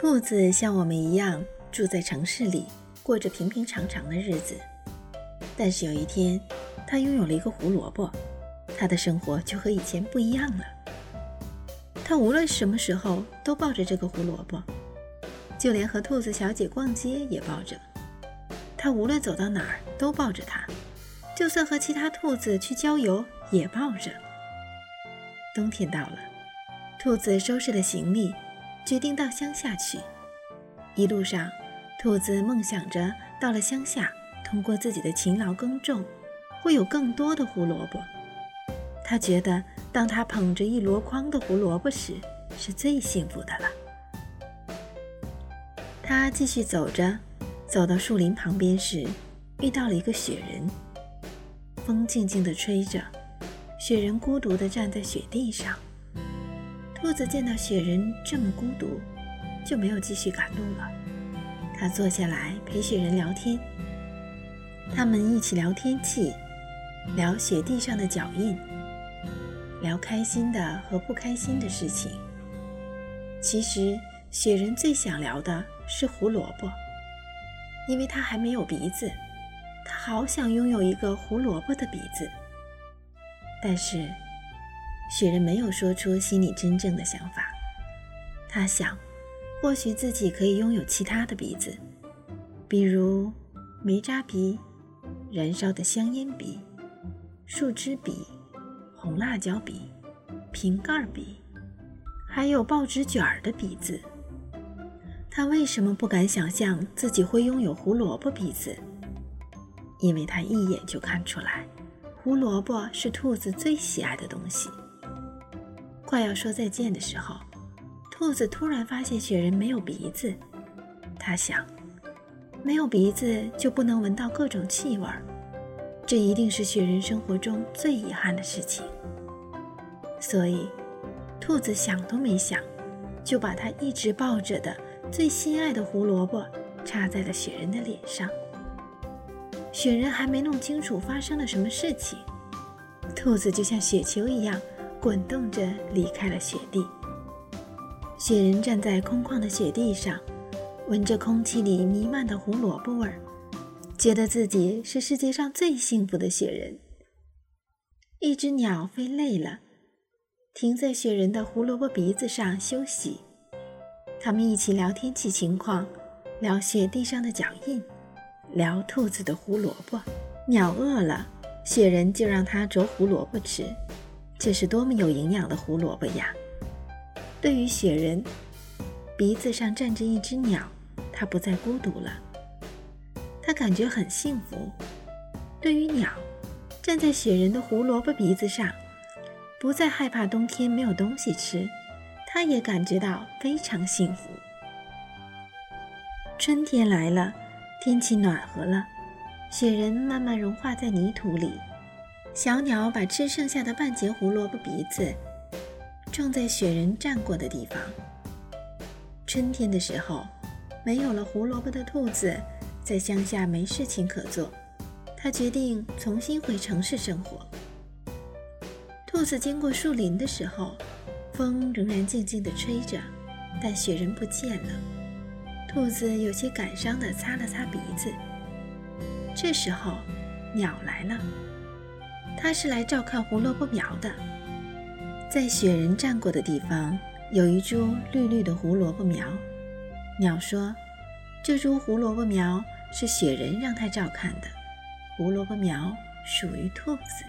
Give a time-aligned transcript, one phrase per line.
[0.00, 2.64] 兔子像我们一样住在城市里，
[3.02, 4.58] 过着平平常常的日子。
[5.58, 6.40] 但是有一天，
[6.86, 8.10] 它拥有了一个胡萝卜，
[8.78, 10.64] 它的生活就和以前不一样了。
[12.02, 14.62] 它无论什么时候都抱着这个胡萝卜，
[15.58, 17.76] 就连和兔子小姐逛街也抱着。
[18.78, 20.64] 它无论走到哪儿都抱着它，
[21.36, 24.10] 就算和其他兔子去郊游也抱着。
[25.54, 26.16] 冬天到了，
[26.98, 28.32] 兔子收拾了行李。
[28.84, 29.98] 决定到乡下去。
[30.94, 31.48] 一路上，
[32.00, 34.12] 兔子梦想着到了乡下，
[34.44, 36.04] 通过自己的勤劳耕种，
[36.62, 38.00] 会有更多的胡萝卜。
[39.04, 39.62] 他觉得，
[39.92, 42.14] 当他捧着一箩筐的胡萝卜时，
[42.58, 44.76] 是最幸福的了。
[46.02, 47.18] 他继续走着，
[47.66, 49.06] 走到树林旁边时，
[49.60, 50.68] 遇到了一个雪人。
[51.86, 53.00] 风静静地吹着，
[53.78, 55.76] 雪人孤独地站在雪地上。
[57.00, 59.00] 兔子见到雪人这么孤独，
[59.64, 60.88] 就没有继续赶路了。
[61.76, 63.58] 他坐下来陪雪人聊天，
[64.94, 66.32] 他们一起聊天气，
[67.16, 68.56] 聊雪地上的脚印，
[69.80, 72.12] 聊开心的和不开心的事情。
[73.42, 73.98] 其实，
[74.30, 76.70] 雪人最想聊的是胡萝卜，
[77.88, 79.10] 因为他还没有鼻子，
[79.86, 82.30] 他好想拥有一个胡萝卜的鼻子。
[83.62, 84.06] 但是。
[85.10, 87.50] 雪人没有说出心里真正的想法。
[88.48, 88.96] 他想，
[89.60, 91.76] 或许自己可以拥有其他的鼻子，
[92.68, 93.32] 比如
[93.82, 94.58] 煤渣鼻、
[95.32, 96.60] 燃烧的香烟鼻、
[97.44, 98.24] 树枝鼻、
[98.96, 99.90] 红辣椒鼻、
[100.52, 101.36] 瓶盖鼻，
[102.28, 104.00] 还有报纸卷儿的鼻子。
[105.28, 108.76] 他为什么不敢想象自己会拥有胡萝卜鼻子？
[110.00, 111.66] 因为他一眼就看出来，
[112.16, 114.68] 胡萝卜是兔子最喜爱的东西。
[116.10, 117.36] 快要说再见的时候，
[118.10, 120.34] 兔子突然发现雪人没有鼻子。
[121.16, 121.64] 他想，
[122.64, 125.22] 没有鼻子就不能闻到各种气味儿，
[126.04, 128.84] 这一定是雪人生活中最遗憾的事情。
[130.18, 130.68] 所以，
[131.40, 132.60] 兔子想都没想，
[133.22, 134.76] 就把它一直抱着的
[135.12, 136.44] 最心爱的胡萝卜
[136.84, 138.28] 插在了雪人的脸上。
[139.70, 142.18] 雪人还没弄清楚发生了什么事情，
[143.14, 144.60] 兔子就像雪球一样。
[145.00, 146.86] 滚动着离开了雪地。
[148.18, 150.20] 雪人站在空旷的雪地上，
[150.88, 153.18] 闻着空气里弥漫的胡萝卜味儿，
[153.96, 156.78] 觉得自己是世界上最幸福的雪人。
[158.18, 159.60] 一只鸟飞累了，
[160.52, 163.20] 停在雪人的胡萝卜鼻子上休息。
[164.20, 165.86] 他们一起聊天气情况，
[166.40, 167.82] 聊雪地上的脚印，
[168.52, 169.98] 聊兔子的胡萝卜。
[170.46, 171.26] 鸟饿了，
[171.64, 173.64] 雪人就让它啄胡萝卜吃。
[174.40, 176.32] 这是多么有营养的胡萝卜呀！
[177.42, 178.24] 对于雪人，
[179.14, 180.62] 鼻子上站着一只鸟，
[181.12, 182.10] 它不再孤独了，
[183.42, 184.72] 它感觉很幸福。
[185.60, 186.08] 对于鸟，
[186.80, 188.72] 站在雪人的胡萝卜鼻子上，
[189.60, 191.68] 不再害怕冬天没有东西吃，
[192.26, 194.30] 它也感觉到非常幸福。
[196.38, 197.30] 春天来了，
[197.84, 198.86] 天气暖和了，
[199.50, 201.52] 雪人慢慢融化在泥土里。
[202.32, 205.12] 小鸟把吃剩下的半截胡萝卜鼻子
[206.12, 207.76] 种在雪人站过的地方。
[209.26, 210.24] 春天的时候，
[210.84, 212.34] 没有了胡萝卜的兔子
[212.84, 214.50] 在乡下没事情可做，
[215.16, 217.46] 它决定重新回城市生活。
[219.06, 220.76] 兔子经过树林的时候，
[221.32, 222.98] 风仍然静静地吹着，
[223.60, 224.70] 但雪人不见了。
[225.68, 228.08] 兔子有些感伤地擦了擦鼻子。
[229.36, 229.98] 这时候，
[230.54, 231.20] 鸟来了。
[232.42, 234.10] 他是来照看胡萝卜苗的，
[235.28, 236.98] 在雪人站过的地方
[237.30, 239.26] 有一株绿绿的胡萝卜苗。
[240.18, 240.74] 鸟说
[241.44, 244.48] ：“这株胡萝卜苗是雪人让他照看的，
[245.16, 247.24] 胡萝卜苗属于兔子。”